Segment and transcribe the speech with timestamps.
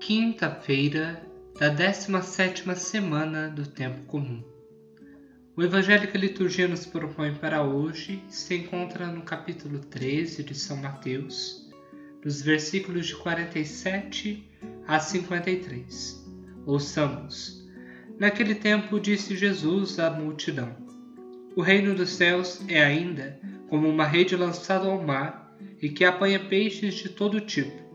[0.00, 1.20] Quinta-feira
[1.58, 4.42] da 17 semana do Tempo Comum.
[5.56, 10.54] O Evangelho que a liturgia nos propõe para hoje se encontra no capítulo 13 de
[10.54, 11.68] São Mateus,
[12.22, 14.48] dos versículos de 47
[14.86, 16.26] a 53.
[16.64, 17.68] Ouçamos.
[18.18, 20.76] Naquele tempo disse Jesus à multidão:
[21.56, 23.38] O reino dos céus é ainda
[23.68, 27.86] como uma rede lançada ao mar e que apanha peixes de todo tipo.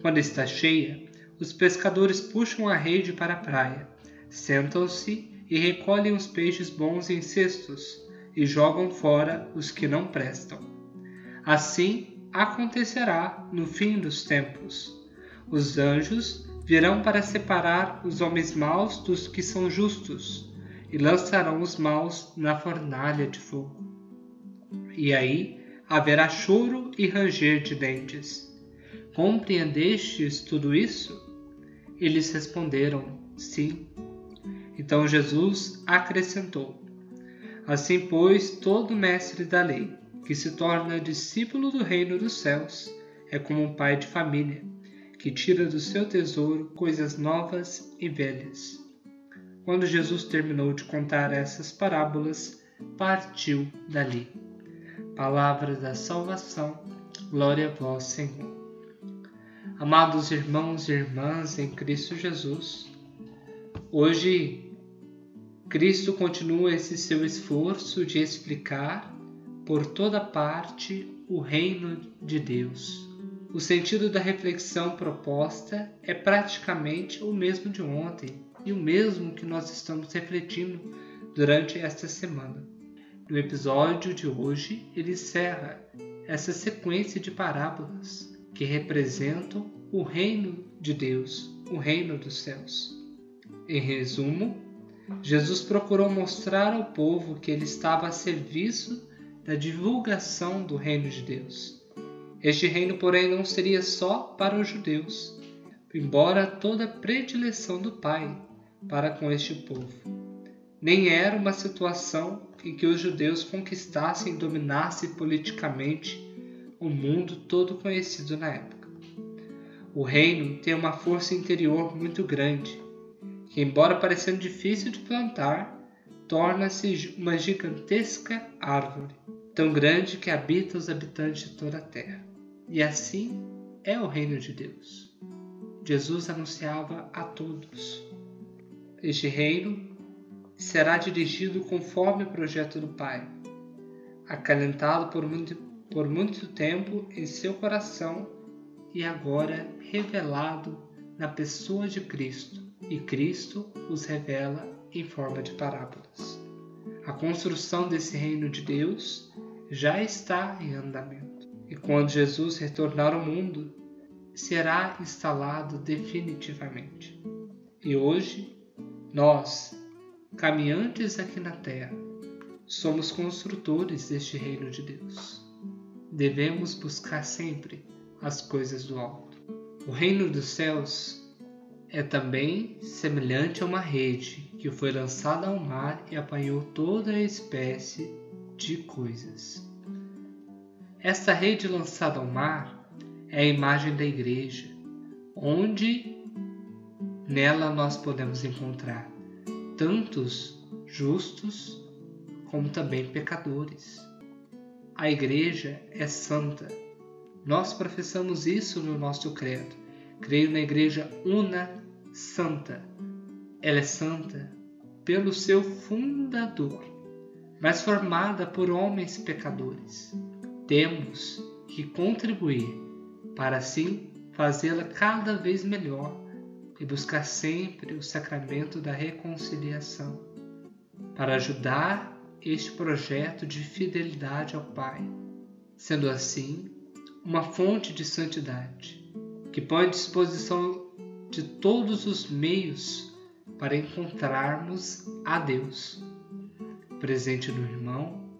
[0.00, 1.05] Quando está cheia,
[1.40, 3.88] os pescadores puxam a rede para a praia,
[4.28, 8.00] sentam-se e recolhem os peixes bons em cestos
[8.34, 10.60] e jogam fora os que não prestam.
[11.44, 14.94] Assim acontecerá no fim dos tempos.
[15.48, 20.52] Os anjos virão para separar os homens maus dos que são justos
[20.90, 23.84] e lançarão os maus na fornalha de fogo.
[24.96, 28.52] E aí haverá choro e ranger de dentes.
[29.14, 31.25] Compreendestes tudo isso?
[31.98, 33.86] Eles responderam: Sim.
[34.78, 36.82] Então Jesus acrescentou:
[37.66, 39.92] Assim, pois, todo mestre da lei,
[40.24, 42.92] que se torna discípulo do reino dos céus,
[43.30, 44.62] é como um pai de família,
[45.18, 48.78] que tira do seu tesouro coisas novas e velhas.
[49.64, 52.62] Quando Jesus terminou de contar essas parábolas,
[52.96, 54.28] partiu dali.
[55.16, 56.78] Palavra da salvação,
[57.30, 58.65] glória a vós, Senhor.
[59.78, 62.90] Amados irmãos e irmãs em Cristo Jesus,
[63.92, 64.72] hoje
[65.68, 69.14] Cristo continua esse seu esforço de explicar
[69.66, 73.06] por toda parte o reino de Deus.
[73.52, 78.30] O sentido da reflexão proposta é praticamente o mesmo de ontem
[78.64, 80.80] e o mesmo que nós estamos refletindo
[81.34, 82.66] durante esta semana.
[83.28, 85.78] No episódio de hoje, ele encerra
[86.26, 92.96] essa sequência de parábolas que representam o reino de Deus, o reino dos céus.
[93.68, 94.56] Em resumo,
[95.22, 99.06] Jesus procurou mostrar ao povo que ele estava a serviço
[99.44, 101.82] da divulgação do reino de Deus.
[102.42, 105.38] Este reino, porém, não seria só para os judeus,
[105.94, 108.40] embora toda predileção do Pai
[108.88, 109.92] para com este povo.
[110.80, 116.25] Nem era uma situação em que os judeus conquistassem e dominassem politicamente
[116.78, 118.88] o mundo todo conhecido na época.
[119.94, 122.78] O reino tem uma força interior muito grande,
[123.48, 125.74] que, embora parecendo difícil de plantar,
[126.28, 129.14] torna-se uma gigantesca árvore,
[129.54, 132.22] tão grande que habita os habitantes de toda a terra.
[132.68, 133.42] E assim
[133.82, 135.16] é o reino de Deus.
[135.84, 138.02] Jesus anunciava a todos.
[139.02, 139.96] Este reino
[140.56, 143.26] será dirigido conforme o projeto do Pai,
[144.28, 145.24] acalentado por
[145.90, 148.28] por muito tempo em seu coração
[148.92, 150.78] e agora revelado
[151.18, 156.40] na pessoa de Cristo, e Cristo os revela em forma de parábolas.
[157.06, 159.32] A construção desse reino de Deus
[159.70, 163.72] já está em andamento, e quando Jesus retornar ao mundo,
[164.34, 167.22] será instalado definitivamente.
[167.82, 168.56] E hoje,
[169.12, 169.74] nós,
[170.36, 171.94] caminhantes aqui na terra,
[172.66, 175.45] somos construtores deste reino de Deus
[176.16, 177.84] devemos buscar sempre
[178.22, 179.36] as coisas do alto.
[179.86, 181.22] O reino dos céus
[181.90, 187.22] é também semelhante a uma rede que foi lançada ao mar e apanhou toda a
[187.22, 188.10] espécie
[188.56, 189.62] de coisas.
[191.00, 192.90] Esta rede lançada ao mar
[193.28, 194.74] é a imagem da igreja,
[195.36, 196.16] onde
[197.28, 199.06] nela nós podemos encontrar
[199.76, 201.78] tantos justos
[202.50, 204.00] como também pecadores.
[204.98, 206.68] A Igreja é santa.
[207.44, 209.76] Nós professamos isso no nosso credo.
[210.22, 211.84] Creio na Igreja una,
[212.14, 212.82] santa.
[213.60, 214.50] Ela é santa
[215.04, 216.82] pelo seu fundador,
[217.60, 220.14] mas formada por homens pecadores.
[220.66, 222.66] Temos que contribuir
[223.36, 226.18] para assim fazê-la cada vez melhor
[226.80, 230.18] e buscar sempre o sacramento da reconciliação
[231.14, 235.00] para ajudar este projeto de fidelidade ao Pai,
[235.76, 236.70] sendo assim
[237.24, 239.04] uma fonte de santidade
[239.52, 240.86] que põe à disposição
[241.30, 243.12] de todos os meios
[243.58, 246.02] para encontrarmos a Deus,
[247.00, 248.30] presente no irmão,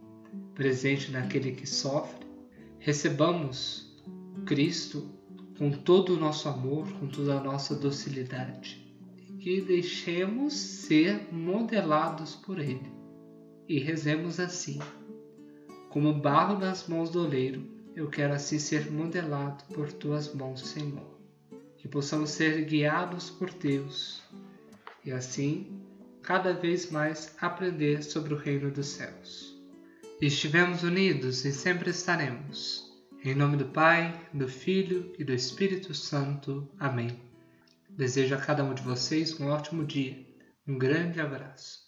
[0.55, 2.27] presente naquele que sofre.
[2.79, 3.97] Recebamos
[4.45, 5.11] Cristo
[5.59, 8.87] com todo o nosso amor, com toda a nossa docilidade,
[9.41, 12.97] e deixemos ser modelados por Ele
[13.69, 14.79] e rezemos assim:
[15.91, 21.17] Como barro nas mãos do oleiro, eu quero assim ser modelado por tuas mãos, Senhor.
[21.79, 24.23] Que possamos ser guiados por Deus
[25.05, 25.81] e assim
[26.23, 29.57] cada vez mais aprender sobre o reino dos céus.
[30.21, 32.85] Estivemos unidos e sempre estaremos.
[33.25, 36.69] Em nome do Pai, do Filho e do Espírito Santo.
[36.79, 37.21] Amém.
[37.89, 40.27] Desejo a cada um de vocês um ótimo dia.
[40.67, 41.86] Um grande abraço.